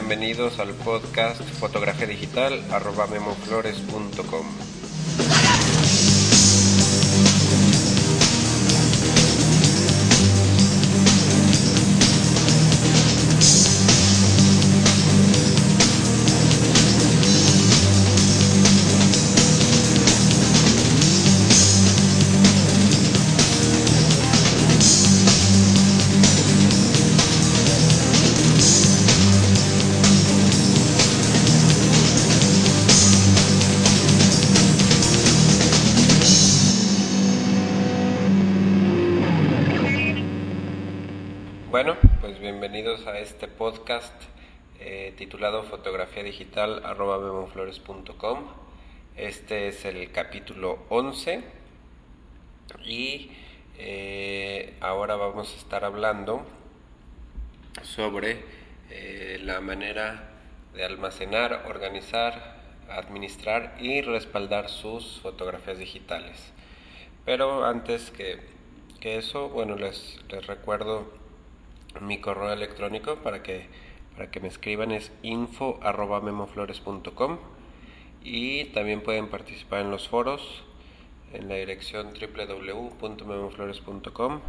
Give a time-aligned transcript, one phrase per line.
[0.00, 4.69] bienvenidos al podcast fotografía digital arroba memoflores.com.
[41.70, 44.12] Bueno, pues bienvenidos a este podcast
[44.80, 48.48] eh, titulado Fotografía Digital arroba memoflores.com.
[49.16, 51.44] Este es el capítulo 11
[52.84, 53.30] y
[53.78, 56.44] eh, ahora vamos a estar hablando
[57.82, 58.42] sobre
[58.90, 60.28] eh, la manera
[60.74, 62.56] de almacenar, organizar,
[62.88, 66.52] administrar y respaldar sus fotografías digitales.
[67.24, 68.40] Pero antes que,
[68.98, 71.19] que eso, bueno, les, les recuerdo
[72.00, 73.66] mi correo electrónico para que,
[74.14, 77.38] para que me escriban es info arroba memoflores.com
[78.22, 80.62] y también pueden participar en los foros
[81.32, 84.40] en la dirección www.memoflores.com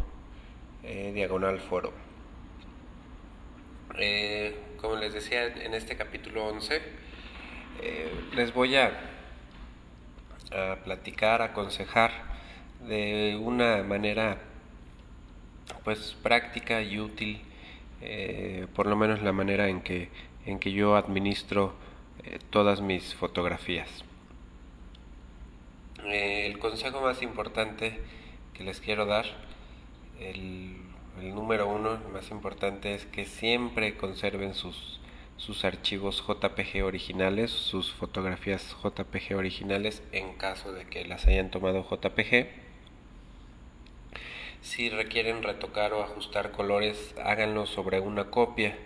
[0.84, 1.92] eh, diagonal foro.
[3.98, 6.82] Eh, como les decía en este capítulo 11,
[7.82, 9.08] eh, les voy a
[10.84, 12.10] platicar, aconsejar
[12.86, 14.36] de una manera
[15.84, 17.40] pues práctica y útil,
[18.00, 20.08] eh, por lo menos la manera en que,
[20.46, 21.74] en que yo administro
[22.24, 23.88] eh, todas mis fotografías.
[26.04, 28.00] Eh, el consejo más importante
[28.54, 29.26] que les quiero dar,
[30.20, 30.76] el,
[31.22, 35.00] número uno más importante es que siempre conserven sus,
[35.36, 41.86] sus archivos JPG originales, sus fotografías JPG originales en caso de que las hayan tomado
[41.88, 42.71] JPG
[44.62, 48.78] si requieren retocar o ajustar colores, háganlo sobre una copia.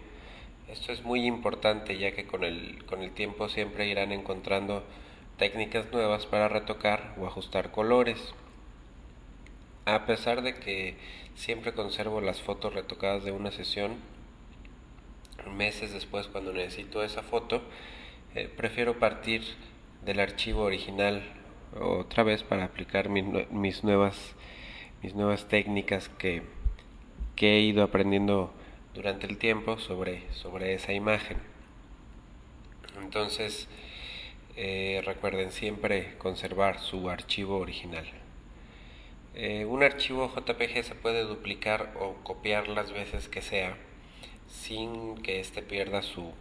[0.69, 4.83] Esto es muy importante ya que con el, con el tiempo siempre irán encontrando
[5.37, 8.35] técnicas nuevas para retocar o ajustar colores.
[9.85, 10.97] A pesar de que
[11.35, 13.97] siempre conservo las fotos retocadas de una sesión,
[15.55, 17.63] meses después cuando necesito esa foto,
[18.35, 19.43] eh, prefiero partir
[20.05, 21.23] del archivo original
[21.79, 24.35] otra vez para aplicar mi, mis nuevas
[25.07, 26.43] mis nuevas técnicas que,
[27.37, 28.53] que he ido aprendiendo
[28.93, 31.39] durante el tiempo sobre, sobre esa imagen.
[33.01, 33.69] Entonces,
[34.57, 38.05] eh, recuerden siempre conservar su archivo original.
[39.37, 43.77] Eh, un archivo JPG se puede duplicar o copiar las veces que sea
[44.49, 46.33] sin que éste pierda su,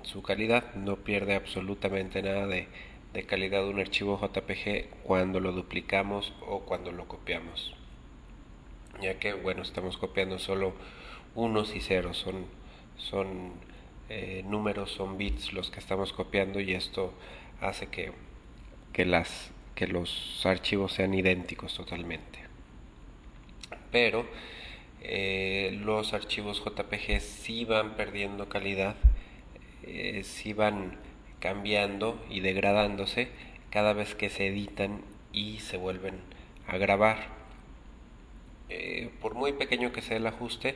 [0.00, 0.74] su calidad.
[0.74, 2.66] No pierde absolutamente nada de,
[3.12, 7.76] de calidad un archivo JPG cuando lo duplicamos o cuando lo copiamos
[9.00, 10.74] ya que bueno estamos copiando solo
[11.34, 12.46] unos y ceros son
[12.96, 13.52] son
[14.08, 17.12] eh, números son bits los que estamos copiando y esto
[17.60, 18.12] hace que
[18.92, 22.38] que las que los archivos sean idénticos totalmente.
[23.92, 24.26] Pero
[25.02, 28.96] eh, los archivos JPG sí van perdiendo calidad
[29.82, 30.98] eh, sí van
[31.38, 33.28] cambiando y degradándose
[33.70, 35.02] cada vez que se editan
[35.32, 36.14] y se vuelven
[36.66, 37.35] a grabar
[38.68, 40.74] eh, por muy pequeño que sea el ajuste,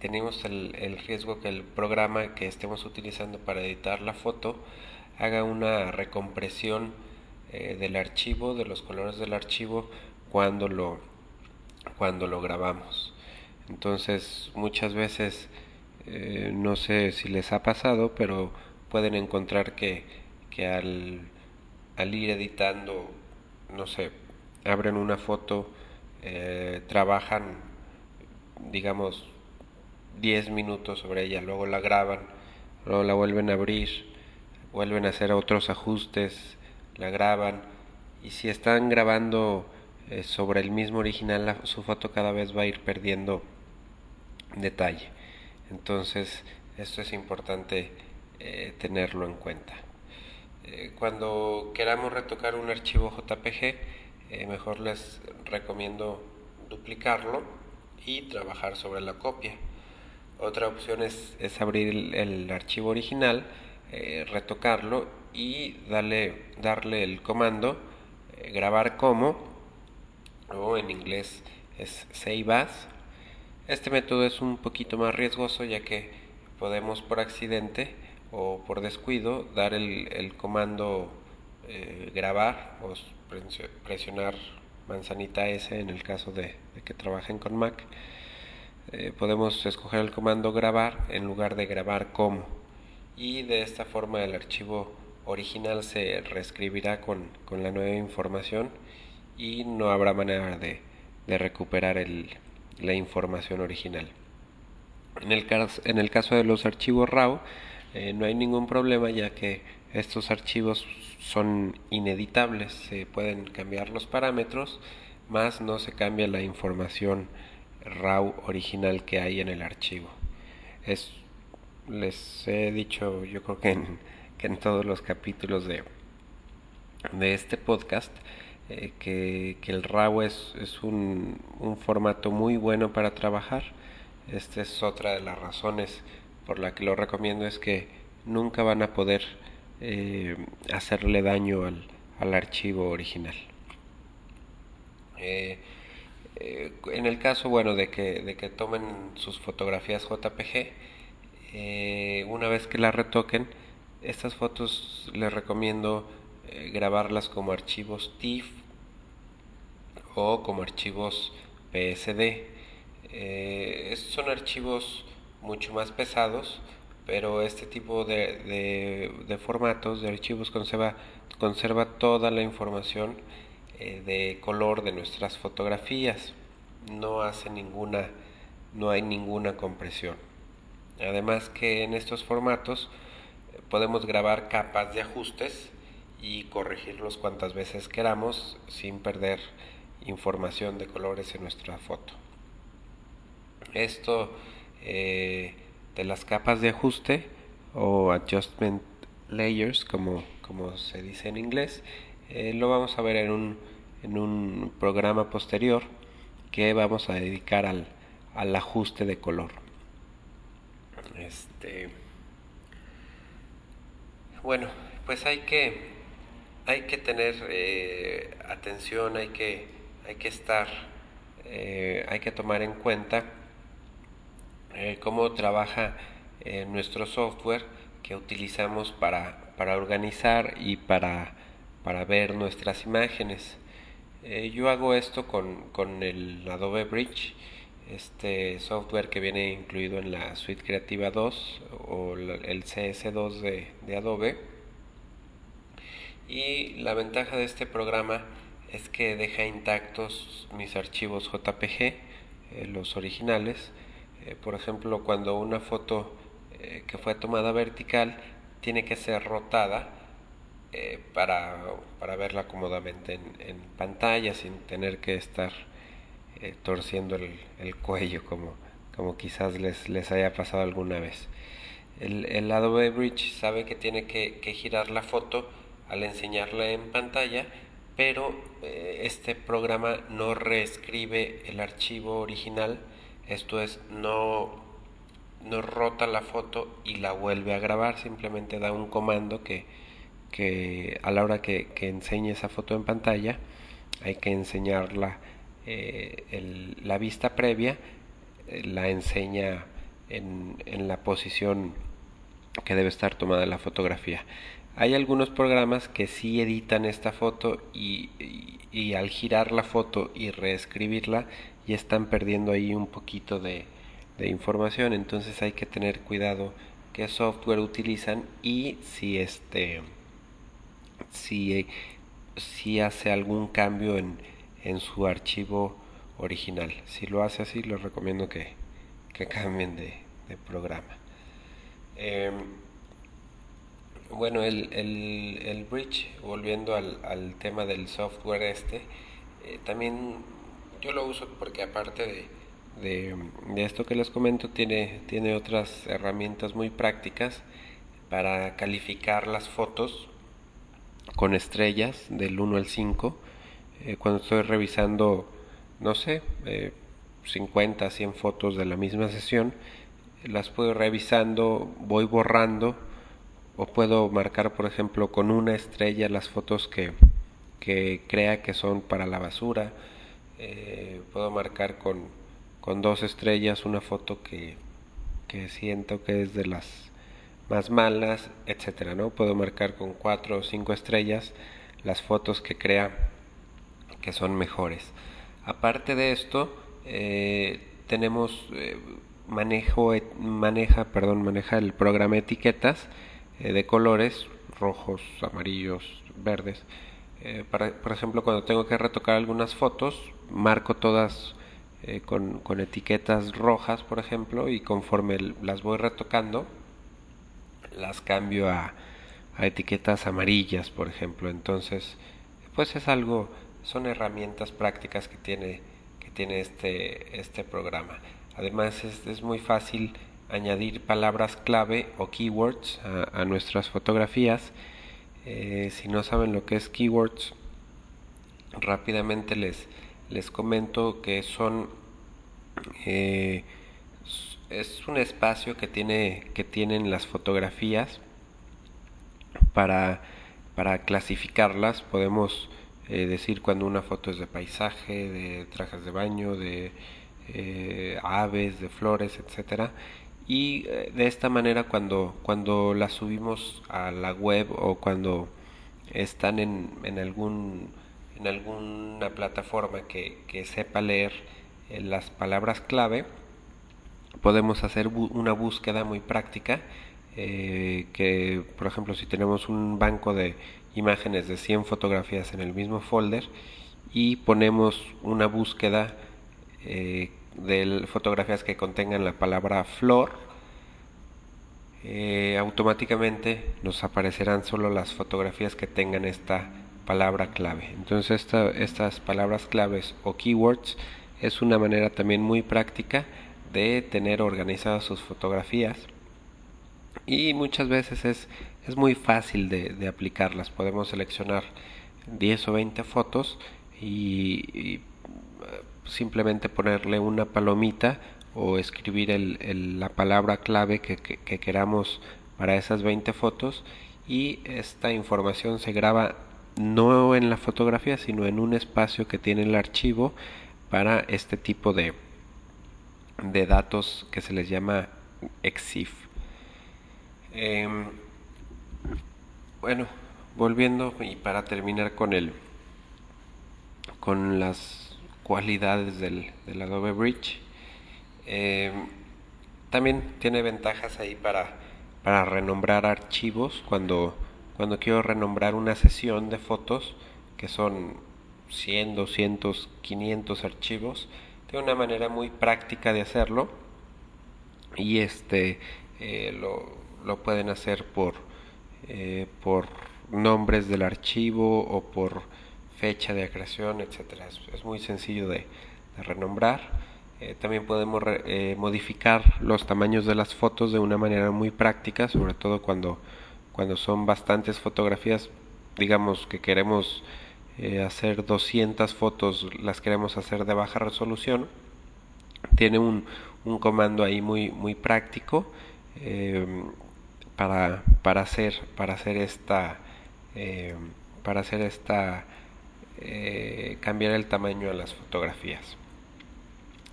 [0.00, 4.56] tenemos el, el, riesgo que el programa que estemos utilizando para editar la foto
[5.18, 6.92] haga una recompresión
[7.52, 9.90] eh, del archivo, de los colores del archivo
[10.30, 11.00] cuando lo,
[11.98, 13.12] cuando lo grabamos.
[13.68, 15.48] Entonces muchas veces,
[16.06, 18.52] eh, no sé si les ha pasado, pero
[18.88, 20.04] pueden encontrar que,
[20.50, 21.20] que al,
[21.96, 23.10] al ir editando,
[23.70, 24.10] no sé,
[24.64, 25.70] abren una foto,
[26.24, 27.56] eh, trabajan,
[28.70, 29.28] digamos,
[30.20, 32.20] 10 minutos sobre ella, luego la graban,
[32.86, 33.88] luego la vuelven a abrir,
[34.72, 36.56] vuelven a hacer otros ajustes,
[36.94, 37.62] la graban
[38.22, 39.66] y si están grabando
[40.10, 43.42] eh, sobre el mismo original, su foto cada vez va a ir perdiendo
[44.54, 45.08] detalle.
[45.72, 46.44] Entonces,
[46.78, 47.90] esto es importante
[48.38, 49.74] eh, tenerlo en cuenta.
[50.96, 53.74] Cuando queramos retocar un archivo JPG,
[54.32, 56.22] eh, mejor les recomiendo
[56.68, 57.42] duplicarlo
[58.04, 59.54] y trabajar sobre la copia.
[60.38, 63.44] Otra opción es, es abrir el, el, archivo original,
[63.92, 67.78] eh, retocarlo y darle, darle el comando
[68.38, 69.36] eh, grabar como
[70.48, 71.42] o en inglés
[71.78, 72.88] es save as.
[73.68, 76.10] Este método es un poquito más riesgoso ya que
[76.58, 77.94] podemos por accidente
[78.30, 81.12] o por descuido dar el, comando
[81.68, 82.94] eh, grabar o
[83.84, 84.34] presionar
[84.88, 87.84] manzanita S en el caso de, que trabajen con Mac.
[88.92, 92.44] Eh, podemos escoger el comando grabar en lugar de grabar como
[93.16, 94.92] y de esta forma el archivo
[95.24, 98.70] original se reescribirá con, con la nueva información
[99.38, 100.80] y no habrá manera de,
[101.26, 102.30] de recuperar el,
[102.80, 104.08] la información original.
[105.20, 107.40] En el, caso, en el caso de los archivos RAW
[107.94, 109.60] eh, no hay ningún problema ya que
[109.92, 110.86] estos archivos
[111.18, 114.80] son ineditables, se pueden cambiar los parámetros,
[115.28, 117.28] más no se cambia la información
[117.84, 120.08] RAW original que hay en el archivo.
[120.84, 121.12] Es,
[121.88, 123.60] les he dicho, yo creo
[124.38, 125.84] que en, todos los capítulos de,
[127.12, 128.12] de este podcast,
[128.68, 133.62] eh, que, que, el RAW es, es un, un, formato muy bueno para trabajar.
[134.28, 136.02] Esta es otra de las razones
[136.46, 137.88] por la que lo recomiendo, es que
[138.24, 139.22] nunca van a poder
[139.84, 140.36] eh,
[140.72, 141.84] hacerle daño al,
[142.20, 143.34] al archivo original.
[145.18, 145.58] Eh,
[146.36, 148.84] eh, en el caso, bueno, de que, de que tomen
[149.16, 150.70] sus fotografías JPG,
[152.28, 153.48] una vez que las retoquen,
[154.02, 156.08] estas fotos les recomiendo
[156.72, 158.46] grabarlas como archivos TIFF
[160.14, 161.32] o como archivos
[161.72, 162.44] PSD.
[163.96, 165.04] son archivos
[165.40, 166.60] mucho más pesados
[167.06, 170.96] pero este tipo de, de, formatos de archivos conserva,
[171.38, 173.16] conserva toda la información
[173.78, 176.32] eh, de color de nuestras fotografías.
[176.90, 178.08] No hace ninguna
[178.74, 180.16] no hay ninguna compresión.
[180.98, 182.88] Además que en estos formatos
[183.52, 185.70] eh, podemos grabar capas de ajustes
[186.20, 189.40] y corregirlos cuantas veces queramos sin perder
[190.06, 192.14] información de colores en nuestra foto.
[193.74, 194.30] Esto
[194.82, 195.54] eh,
[195.94, 197.26] de las capas de ajuste
[197.74, 198.82] o adjustment
[199.28, 201.82] layers como, como se dice en inglés
[202.28, 203.58] eh, lo vamos a ver en un,
[204.02, 205.82] en un programa posterior
[206.50, 207.86] que vamos a dedicar al,
[208.34, 209.50] al ajuste de color.
[211.18, 211.90] Este
[214.42, 214.68] bueno
[215.04, 215.92] pues hay que
[216.66, 219.66] hay que tener eh, atención hay que
[220.06, 220.68] hay que estar
[221.44, 223.24] eh, hay que tomar en cuenta
[224.74, 225.96] eh, cómo trabaja
[226.40, 227.64] eh, nuestro software
[228.02, 231.34] que utilizamos para, para organizar y para,
[231.84, 233.58] para, ver nuestras imágenes.
[234.24, 237.34] Eh, yo hago esto con, con, el Adobe Bridge,
[237.90, 243.96] este software que viene incluido en la suite creativa 2 o el CS2 de, de
[243.96, 244.38] Adobe.
[246.28, 248.24] Y la ventaja de este programa
[248.72, 251.94] es que deja intactos mis archivos JPG,
[252.68, 253.70] los originales,
[254.26, 256.14] eh, por ejemplo, cuando una foto
[256.60, 258.16] eh, que fue tomada vertical
[258.60, 259.88] tiene que ser rotada
[260.72, 261.64] eh, para,
[261.98, 265.52] para, verla cómodamente en, pantalla sin tener que estar
[266.64, 268.54] torciendo el, cuello como,
[268.96, 271.28] como quizás les, les haya pasado alguna vez.
[272.00, 275.48] El, el Adobe Bridge sabe que tiene que, que girar la foto
[275.88, 277.46] al enseñarla en pantalla
[277.96, 282.80] pero este programa no reescribe el archivo original
[283.28, 284.50] esto es, no,
[285.44, 289.64] no rota la foto y la vuelve a grabar, simplemente da un comando que,
[290.30, 293.38] que a la hora que, que enseñe esa foto en pantalla
[294.02, 295.18] hay que enseñarla
[295.66, 297.78] eh, la vista previa,
[298.48, 299.66] eh, la enseña
[300.08, 301.74] en, en la posición
[302.64, 304.24] que debe estar tomada la fotografía.
[304.74, 308.08] Hay algunos programas que sí editan esta foto y,
[308.72, 311.26] y, al girar la foto y reescribirla
[311.66, 313.64] y están perdiendo ahí un poquito de,
[314.18, 314.92] de información.
[314.92, 316.52] Entonces hay que tener cuidado
[316.92, 319.82] qué software utilizan y si este
[321.10, 321.66] si,
[322.36, 324.18] si hace algún cambio en,
[324.64, 325.76] en su archivo
[326.18, 326.72] original.
[326.86, 328.54] Si lo hace así les recomiendo que,
[329.12, 329.94] que cambien de,
[330.28, 330.96] de programa.
[331.96, 332.34] Em,
[334.10, 338.82] bueno el, el, el, bridge volviendo al, al tema del software este
[339.44, 340.16] eh, también
[340.82, 342.28] yo lo uso porque aparte
[342.80, 343.16] de,
[343.54, 347.42] de, esto que les comento, tiene, tiene otras herramientas muy prácticas
[348.10, 350.08] para calificar las fotos
[351.16, 353.16] con estrellas del 1 al 5.
[353.84, 355.30] Eh, cuando estoy revisando,
[355.78, 356.72] no sé, eh,
[357.24, 359.54] 50, 100 fotos de la misma sesión,
[360.24, 362.76] las puedo revisando, voy borrando
[363.56, 366.92] o puedo marcar, por ejemplo, con una estrella las fotos que,
[367.60, 369.72] que crea que son para la basura
[370.44, 372.08] eh, puedo marcar con,
[372.60, 374.56] con, dos estrellas una foto que,
[375.28, 376.90] que, siento que es de las
[377.48, 379.10] más malas, etcétera, ¿no?
[379.10, 381.32] Puedo marcar con cuatro o cinco estrellas
[381.84, 383.10] las fotos que crea
[384.00, 384.92] que son mejores.
[385.44, 386.52] Aparte de esto,
[386.86, 388.76] eh, tenemos eh,
[389.28, 392.88] manejo, maneja, perdón, maneja el programa etiquetas
[393.38, 394.26] de colores
[394.58, 396.64] rojos, amarillos, verdes.
[397.80, 401.34] por ejemplo, cuando tengo que retocar algunas fotos, marco todas
[402.06, 406.46] con, con, etiquetas rojas, por ejemplo, y conforme las voy retocando,
[407.76, 408.72] las cambio a,
[409.36, 411.28] a etiquetas amarillas, por ejemplo.
[411.28, 411.96] Entonces,
[412.54, 413.28] pues es algo,
[413.62, 415.60] son herramientas prácticas que tiene,
[416.00, 417.98] que tiene este, este programa.
[418.36, 419.94] Además, es, es muy fácil
[420.30, 422.80] añadir palabras clave o keywords
[423.12, 424.52] a, nuestras fotografías.
[425.26, 427.34] Eh, si no saben lo que es keywords,
[428.52, 429.68] rápidamente les,
[430.12, 431.68] les comento que son
[432.86, 433.44] eh,
[434.50, 438.00] es un espacio que tiene que tienen las fotografías
[439.54, 440.02] para,
[440.54, 442.50] para clasificarlas podemos
[442.88, 446.72] eh, decir cuando una foto es de paisaje, de trajes de baño, de
[447.28, 449.72] eh, aves, de flores, etcétera.
[450.26, 455.28] Y eh, de esta manera cuando, cuando las subimos a la web o cuando
[455.92, 457.70] están en, en, algún,
[458.22, 461.12] en alguna plataforma que, que sepa leer
[461.68, 463.04] las palabras clave,
[464.20, 466.60] podemos hacer una búsqueda muy práctica
[467.16, 470.34] eh, que por ejemplo si tenemos un banco de
[470.74, 473.24] imágenes de 100 fotografías en el mismo folder
[473.92, 475.94] y ponemos una búsqueda
[476.64, 480.12] eh, de fotografías que contengan la palabra flor
[481.84, 486.50] eh, automáticamente nos aparecerán solo las fotografías que tengan esta
[486.86, 490.76] palabra clave entonces estas palabras claves o keywords
[491.20, 493.04] es una manera también muy práctica
[493.52, 495.78] de tener organizadas sus fotografías
[497.06, 498.28] y muchas veces es,
[498.66, 500.50] es muy fácil de, aplicarlas.
[500.50, 501.44] Podemos seleccionar
[502.06, 503.38] 10 o 20 fotos
[503.80, 504.80] y,
[505.84, 508.00] simplemente ponerle una palomita
[508.34, 509.10] o escribir
[509.40, 512.00] la palabra clave que, que, queramos
[512.38, 513.64] para esas 20 fotos
[514.06, 516.14] y esta información se graba
[516.56, 520.12] no en la fotografía sino en un espacio que tiene el archivo
[520.70, 521.94] para este tipo de,
[523.22, 524.88] de datos que se les llama
[525.42, 525.92] EXIF.
[527.34, 527.86] Em,
[529.60, 529.86] bueno,
[530.36, 532.32] volviendo y para terminar con el
[534.00, 537.38] con las cualidades del, Adobe Bridge,
[538.26, 538.88] em,
[539.70, 541.54] también tiene ventajas ahí para,
[542.02, 544.16] para renombrar archivos cuando,
[544.56, 546.94] cuando quiero renombrar una sesión de fotos
[547.36, 547.94] que son
[548.50, 551.08] 100, 200, 500 archivos.
[551.48, 553.48] Tiene una manera muy práctica de hacerlo
[554.76, 555.58] y este
[556.00, 556.64] eh, lo,
[557.04, 558.14] lo pueden hacer por,
[558.88, 559.66] eh, por
[560.10, 562.22] nombres del archivo o por
[562.78, 564.26] fecha de creación, etcétera.
[564.52, 565.46] Es, muy sencillo de,
[565.98, 566.60] renombrar.
[567.20, 568.02] Eh, también podemos
[568.56, 572.98] modificar los tamaños de las fotos de una manera muy práctica, sobre todo cuando,
[573.52, 575.30] cuando son bastantes fotografías,
[575.76, 577.02] digamos que queremos
[577.84, 581.48] hacer 200 fotos, las queremos hacer de baja resolución.
[582.56, 583.04] Tiene un,
[583.44, 585.46] un comando ahí muy, muy práctico
[587.36, 589.78] para, para hacer para hacer esta
[590.34, 590.74] eh,
[591.22, 592.24] para hacer esta
[592.98, 595.76] eh, cambiar el tamaño de las fotografías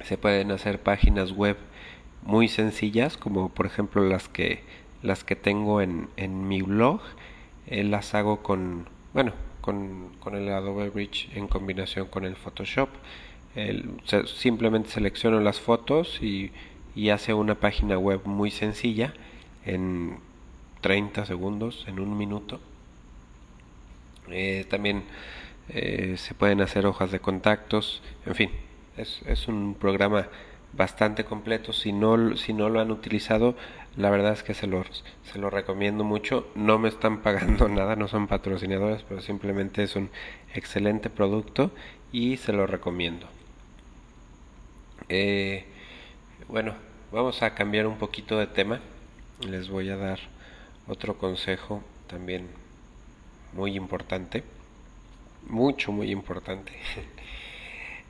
[0.03, 1.57] se pueden hacer páginas web
[2.23, 4.63] muy sencillas como por ejemplo las que
[5.01, 7.01] las que tengo en, en mi blog
[7.68, 12.89] eh, las hago con bueno con, con, el Adobe Bridge en combinación con el Photoshop
[14.25, 16.51] simplemente selecciono las fotos y,
[16.96, 19.13] y hace una página web muy sencilla
[19.65, 20.18] en
[20.82, 22.60] 30 segundos, en un minuto.
[24.29, 25.03] Eh, también
[25.70, 28.50] eh, se pueden hacer hojas de contactos, en fin,
[28.98, 30.27] es, es, un programa
[30.73, 31.73] bastante completo.
[31.73, 33.55] Si no, si no lo han utilizado,
[33.95, 34.83] la verdad es que se lo,
[35.23, 36.47] se lo recomiendo mucho.
[36.55, 40.09] No me están pagando nada, no son patrocinadores, pero simplemente es un
[40.53, 41.71] excelente producto
[42.11, 43.27] y se lo recomiendo.
[45.09, 45.65] Eh,
[46.47, 46.75] bueno,
[47.11, 48.79] vamos a cambiar un poquito de tema.
[49.47, 50.19] Les voy a dar
[50.88, 52.47] otro consejo también
[53.53, 54.43] muy importante,
[55.47, 56.73] mucho, muy importante.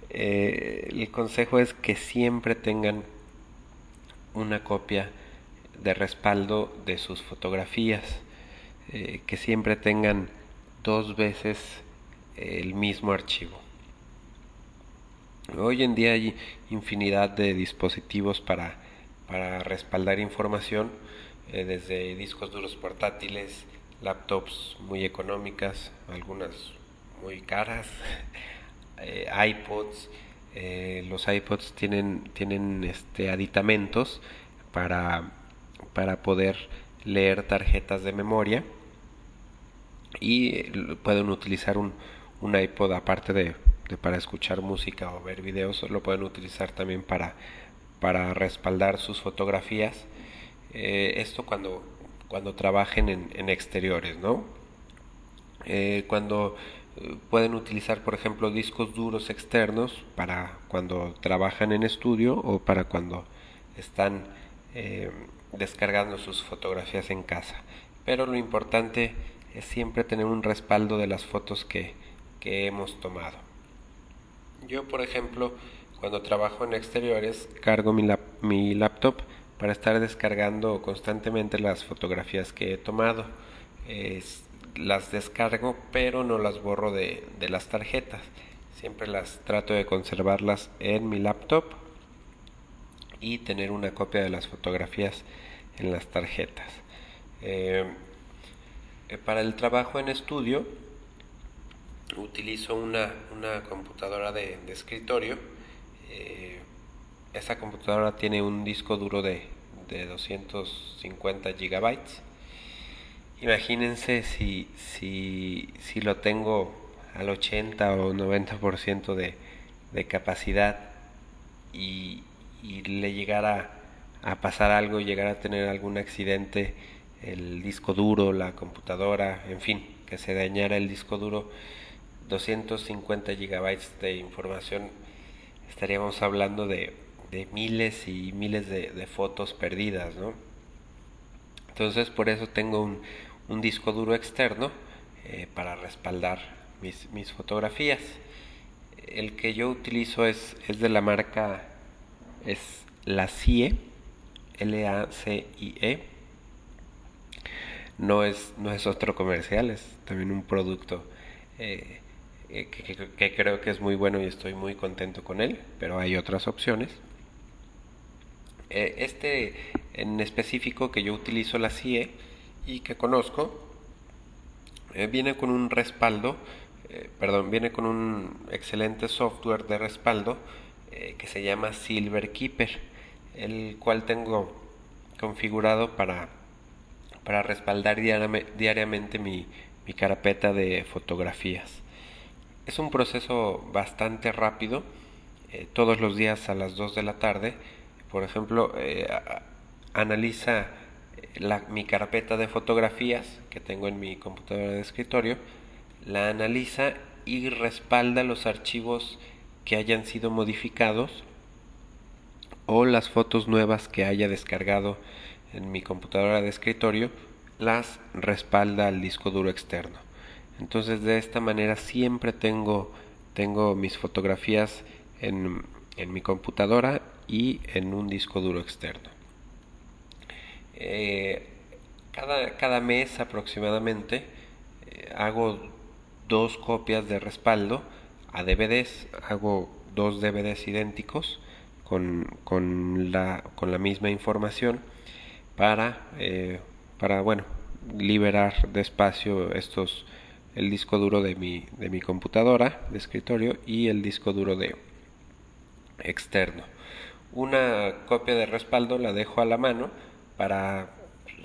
[0.09, 3.03] Eh, el consejo es que siempre tengan
[4.33, 5.11] una copia
[5.81, 8.19] de respaldo de sus fotografías,
[8.91, 10.29] eh, que siempre tengan
[10.83, 11.81] dos veces
[12.35, 13.59] el mismo archivo.
[15.57, 16.35] Hoy en día hay
[16.69, 18.77] infinidad de dispositivos para,
[19.27, 20.91] para respaldar información
[21.51, 23.65] desde discos duros portátiles,
[24.01, 26.51] laptops muy económicas, algunas
[27.23, 27.87] muy caras,
[29.01, 30.09] iPods,
[31.09, 34.21] los iPods tienen, tienen este, aditamentos
[34.71, 35.31] para,
[35.93, 36.69] para poder
[37.05, 38.63] leer tarjetas de memoria
[40.19, 40.63] y
[41.03, 41.93] pueden utilizar un,
[42.41, 43.55] un iPod aparte de,
[43.97, 47.35] para escuchar música o ver videos, lo pueden utilizar también para,
[47.99, 50.05] para respaldar sus fotografías.
[50.73, 51.83] Eh, esto cuando,
[52.27, 54.43] cuando trabajen en, exteriores, ¿no?
[55.65, 56.78] Eh, cuando eh,
[57.29, 63.25] pueden utilizar, por ejemplo, discos duros externos para cuando trabajan en estudio o para cuando
[63.77, 64.25] están
[65.53, 67.61] descargando sus fotografías en casa.
[68.05, 69.15] Pero lo importante
[69.53, 71.93] es siempre tener un respaldo de las fotos que,
[72.39, 73.37] que hemos tomado.
[74.67, 75.53] Yo, por ejemplo,
[75.99, 78.07] cuando trabajo en exteriores, cargo mi,
[78.41, 79.21] mi laptop
[79.57, 83.25] para estar descargando constantemente las fotografías que he tomado.
[84.75, 88.21] Las descargo, pero no las borro de, de las tarjetas.
[88.75, 91.65] Siempre las trato de conservarlas en mi laptop
[93.21, 95.23] y tener una copia de las fotografías
[95.77, 96.71] en las tarjetas.
[97.41, 97.85] Eh,
[99.09, 100.65] eh, para el trabajo en estudio
[102.17, 105.38] utilizo una, una computadora de, escritorio.
[106.09, 106.59] Eh,
[107.33, 109.47] esa computadora tiene un disco duro de,
[109.88, 112.21] de 250 gigabytes.
[113.41, 116.75] Imagínense si, si, si lo tengo
[117.15, 119.36] al 80 o 90% de,
[119.93, 120.77] de capacidad
[121.72, 122.24] y,
[122.62, 123.72] y le llegara
[124.22, 126.74] a pasar algo, llegara a tener algún accidente,
[127.24, 131.50] el disco duro, la computadora, en fin, que se dañara el disco duro,
[132.27, 134.89] 250 gigabytes de información,
[135.69, 136.93] estaríamos hablando de,
[137.31, 140.34] de miles y miles de, de, fotos perdidas, ¿no?
[141.69, 143.02] Entonces por eso tengo un,
[143.49, 144.71] un disco duro externo
[145.25, 146.39] eh, para respaldar
[146.81, 147.99] mis, mis, fotografías.
[149.07, 151.63] El que yo utilizo es, es de la marca,
[152.45, 153.75] es la CIE,
[154.59, 156.03] L-A-C-I-E.
[157.97, 161.03] No es, no es otro comercial, es también un producto
[161.57, 161.99] eh,
[162.49, 166.15] eh, que, creo que es muy bueno y estoy muy contento con él, pero hay
[166.15, 166.89] otras opciones.
[168.69, 169.55] Este
[169.95, 172.12] en específico que yo utilizo la CIE
[172.65, 173.67] y que conozco,
[175.12, 176.36] viene con un respaldo,
[177.19, 180.38] perdón, viene con un excelente software de respaldo
[180.89, 182.89] que se llama Silver Keeper
[183.39, 184.52] el cual tengo
[185.19, 186.30] configurado para,
[187.24, 189.48] para respaldar diariamente mi,
[189.88, 191.82] mi carpeta de fotografías.
[192.65, 194.84] Es un proceso bastante rápido,
[195.52, 197.56] eh, todos los días a las 2 de la tarde.
[198.12, 199.08] Por ejemplo, eh,
[199.93, 200.67] analiza
[201.69, 205.38] mi carpeta de fotografías que tengo en mi computadora de escritorio,
[206.06, 206.93] la analiza
[207.25, 209.19] y respalda los archivos
[209.65, 211.23] que hayan sido modificados
[212.65, 214.97] o las fotos nuevas que haya descargado
[215.54, 217.10] en mi computadora de escritorio
[217.58, 219.97] las respalda al disco duro externo.
[220.60, 222.91] Entonces de esta manera siempre tengo,
[223.34, 224.84] tengo mis fotografías
[225.21, 225.63] en,
[225.97, 229.18] en mi computadora y en un disco duro externo.
[230.79, 231.45] Eh,
[232.13, 234.23] cada, cada, mes aproximadamente
[234.87, 235.59] eh, hago
[236.29, 237.83] dos copias de respaldo
[238.31, 241.41] a DVDs, hago dos DVDs idénticos
[241.83, 244.79] con, con, la, con la misma información
[245.57, 246.61] para, eh,
[246.97, 247.43] para bueno,
[247.97, 250.05] liberar despacio estos
[250.55, 254.75] el disco duro de mi, de mi computadora de escritorio y el disco duro de
[255.99, 256.63] externo.
[257.33, 259.89] Una copia de respaldo la dejo a la mano
[260.39, 260.88] para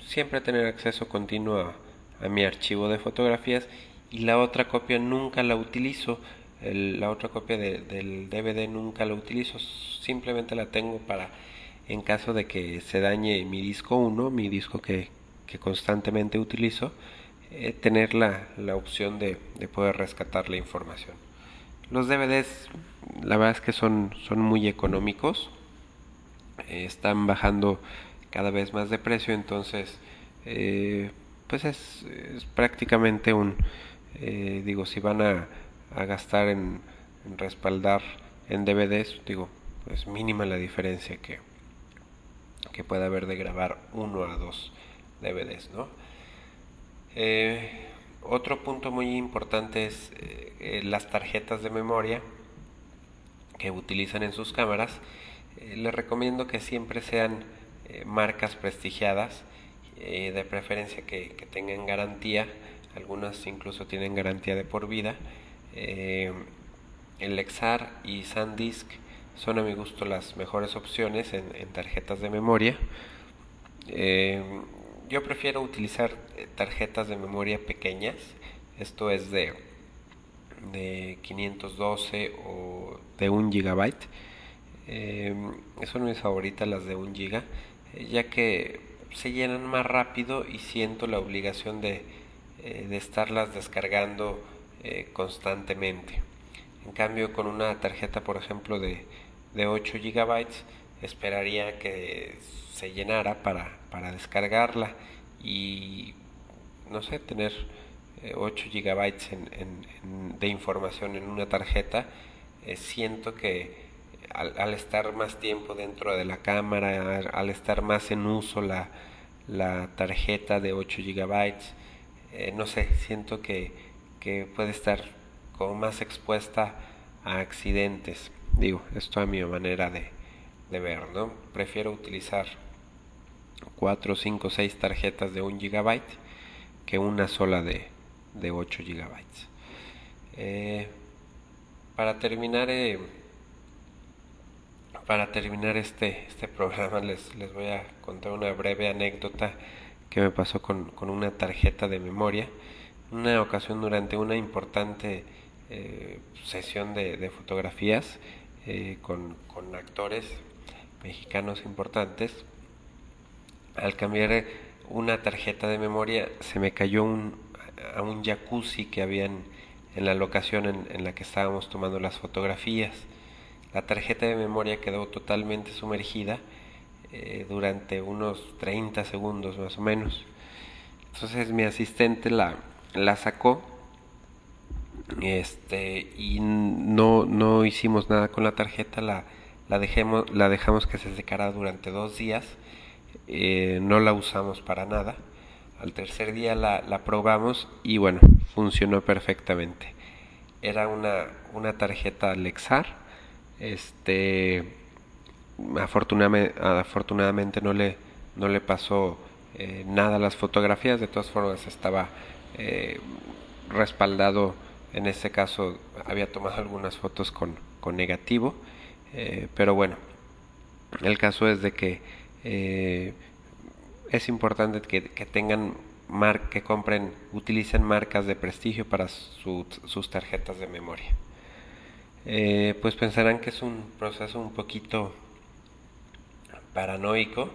[0.07, 1.75] siempre tener acceso continuo
[2.21, 3.67] a, mi archivo de fotografías
[4.13, 6.21] y la otra copia nunca la utilizo.
[6.63, 11.29] La otra copia del DVD nunca la utilizo, simplemente la tengo para
[11.89, 15.09] en caso de que se dañe mi disco 1, mi disco que,
[15.47, 16.93] que constantemente utilizo,
[17.51, 21.17] eh, tener la, la opción de, de, poder rescatar la información.
[21.91, 22.69] Los DVDs,
[23.23, 25.51] la verdad es que son, son muy económicos,
[26.69, 27.81] eh, están bajando
[28.35, 29.99] cada vez más de precio, entonces,
[30.45, 31.11] eh,
[31.47, 32.05] pues es,
[32.55, 33.57] prácticamente un,
[34.21, 35.49] digo, si van a
[36.05, 36.81] gastar en,
[37.39, 38.03] respaldar
[38.49, 39.49] en DVDs, digo,
[39.91, 41.39] es mínima la diferencia que,
[42.73, 44.73] que puede haber de grabar uno a dos
[45.21, 45.89] DVDs, ¿no?
[47.17, 47.71] Eh,
[48.23, 52.23] otro punto muy importante es eh, las tarjetas de memoria
[53.59, 55.01] que utilizan en sus cámaras.
[55.59, 57.45] Eh, les recomiendo que siempre sean
[58.07, 59.45] marcas prestigiadas
[59.97, 62.49] eh, de preferencia que, tengan garantía,
[62.97, 65.15] algunas incluso tienen garantía de por vida.
[65.75, 66.33] Eh,
[67.21, 68.87] el Lexar y SanDisk
[69.37, 72.77] son a mi gusto las mejores opciones en, tarjetas de memoria.
[73.87, 74.43] Eh,
[75.09, 76.11] yo prefiero utilizar
[76.57, 78.17] tarjetas de memoria pequeñas,
[78.81, 79.55] esto es de,
[80.73, 84.09] de 512 o de 1 gigabyte.
[85.87, 87.45] son mis favoritas las de 1 giga,
[88.11, 88.81] ya que
[89.15, 92.03] se llenan más rápido y siento la obligación de,
[92.63, 94.43] eh, estarlas descargando
[94.83, 96.23] eh, constantemente.
[96.85, 99.05] En cambio, con una tarjeta, por ejemplo, de,
[99.55, 100.47] de 8 GB,
[101.03, 102.39] esperaría que
[102.73, 104.93] se llenara para, para descargarla
[105.43, 106.15] y,
[106.91, 107.53] no sé, tener
[108.35, 112.07] 8 eh, GB de información en una tarjeta,
[112.77, 113.84] siento que
[114.31, 118.89] al, estar más tiempo dentro de la cámara, al estar más en uso la,
[119.97, 121.55] tarjeta de 8 GB,
[122.33, 123.95] eh, no sé, siento que,
[124.57, 125.01] puede estar
[125.59, 126.77] como más expuesta
[127.25, 128.31] a accidentes.
[128.53, 130.11] Digo, esto a mi manera de,
[130.81, 131.33] ver, ¿no?
[131.53, 132.47] Prefiero utilizar
[133.77, 136.01] 4, 5, 6 tarjetas de 1 GB
[136.87, 137.89] que una sola de,
[138.35, 139.25] de 8 GB.
[140.37, 140.89] Eh,
[141.97, 142.99] para terminar, eh,
[145.07, 149.53] para terminar este, este programa les, les voy a contar una breve anécdota
[150.09, 152.49] que me pasó con, una tarjeta de memoria.
[153.11, 155.25] Una ocasión durante una importante
[155.71, 158.19] eh, sesión de, fotografías
[158.67, 159.37] eh, con,
[159.75, 160.25] actores
[161.03, 162.45] mexicanos importantes,
[163.77, 164.45] al cambiar
[164.89, 167.35] una tarjeta de memoria se me cayó un,
[167.95, 169.45] a un jacuzzi que había en,
[169.97, 173.07] la locación en, en la que estábamos tomando las fotografías
[173.75, 176.39] la tarjeta de memoria quedó totalmente sumergida
[177.13, 180.25] eh, durante unos 30 segundos más o menos.
[181.13, 182.55] Entonces mi asistente la,
[182.95, 183.63] la sacó
[185.21, 189.25] este, y no, no hicimos nada con la tarjeta, la,
[189.69, 192.47] la, dejemos, la dejamos que se secara durante dos días,
[193.27, 195.17] eh, no la usamos para nada.
[195.81, 198.21] Al tercer día la, la probamos y bueno,
[198.55, 199.95] funcionó perfectamente.
[200.63, 203.04] Era una, una tarjeta Lexar
[203.61, 204.65] este,
[205.81, 207.97] afortunadamente, no le,
[208.37, 209.19] no le pasó
[209.57, 212.09] eh, nada a las fotografías, de todas formas estaba
[212.59, 212.99] eh,
[213.71, 214.55] respaldado,
[214.93, 218.55] en este caso había tomado algunas fotos con, con negativo,
[219.13, 219.97] eh, pero bueno,
[221.03, 222.01] el caso es de que
[224.11, 225.75] es importante que, tengan
[226.09, 231.13] mar que compren, utilicen marcas de prestigio para sus tarjetas de memoria.
[232.27, 235.13] Eh, pues pensarán que es un proceso un poquito
[236.73, 237.51] paranoico,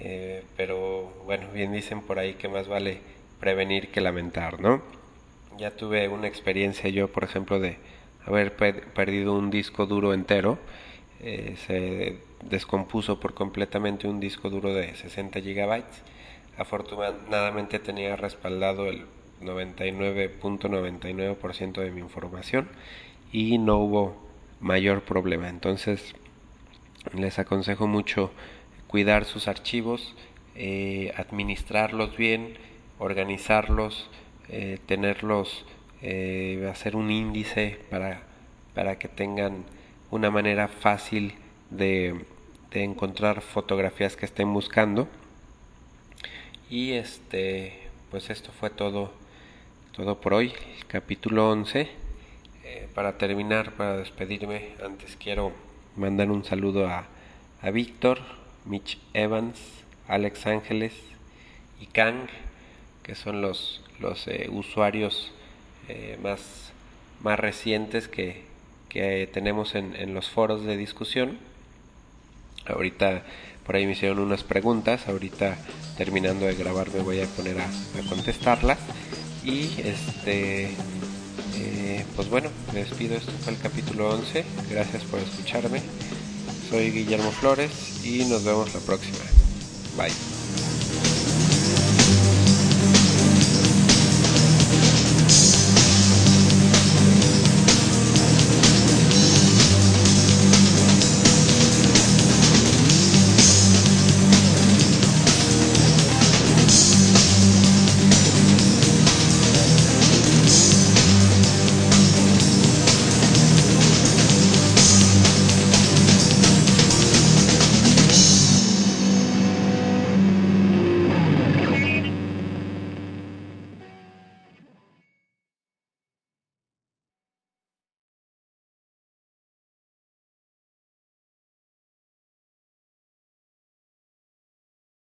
[0.00, 3.00] eh, pero bueno, bien dicen por ahí que más vale
[3.38, 4.82] prevenir que lamentar, ¿no?
[5.58, 7.76] Ya tuve una experiencia yo, por ejemplo, de
[8.24, 10.58] haber perdido un disco duro entero,
[11.20, 12.16] eh, se
[12.48, 16.02] descompuso por completamente un disco duro de 60 gigabytes.
[16.56, 19.04] Afortunadamente tenía respaldado el
[19.40, 22.68] 99.99% de mi información
[23.32, 24.16] y no hubo
[24.60, 25.48] mayor problema.
[25.48, 26.14] Entonces
[27.14, 28.30] les aconsejo mucho
[28.86, 30.14] cuidar sus archivos,
[30.54, 32.54] eh, administrarlos bien,
[32.98, 34.10] organizarlos,
[34.48, 35.64] eh, tenerlos,
[36.02, 38.22] eh, hacer un índice para,
[38.74, 39.64] para que tengan
[40.10, 41.34] una manera fácil
[41.70, 42.24] de,
[42.70, 45.08] de encontrar fotografías que estén buscando.
[46.70, 47.78] Y este,
[48.10, 49.12] pues esto fue todo,
[49.92, 52.07] todo por hoy, el capítulo 11
[52.94, 55.52] para terminar, para despedirme, antes quiero
[55.96, 57.06] mandar un saludo a,
[57.62, 58.18] a Víctor,
[58.64, 59.58] Mitch Evans,
[60.06, 60.92] Alex Ángeles
[61.80, 62.28] y Kang,
[63.02, 65.32] que son los, los eh, usuarios
[65.88, 66.72] eh, más,
[67.22, 68.42] más recientes que,
[68.88, 71.38] que tenemos en, en, los foros de discusión.
[72.66, 73.22] Ahorita
[73.64, 75.58] por ahí me hicieron unas preguntas, ahorita
[75.96, 78.78] terminando de grabar me voy a poner a, a contestarlas.
[79.44, 80.70] Y este
[81.58, 85.82] eh, pues bueno, me despido, esto fue el capítulo 11, gracias por escucharme,
[86.70, 87.70] soy Guillermo Flores
[88.04, 89.18] y nos vemos la próxima,
[89.96, 90.37] bye.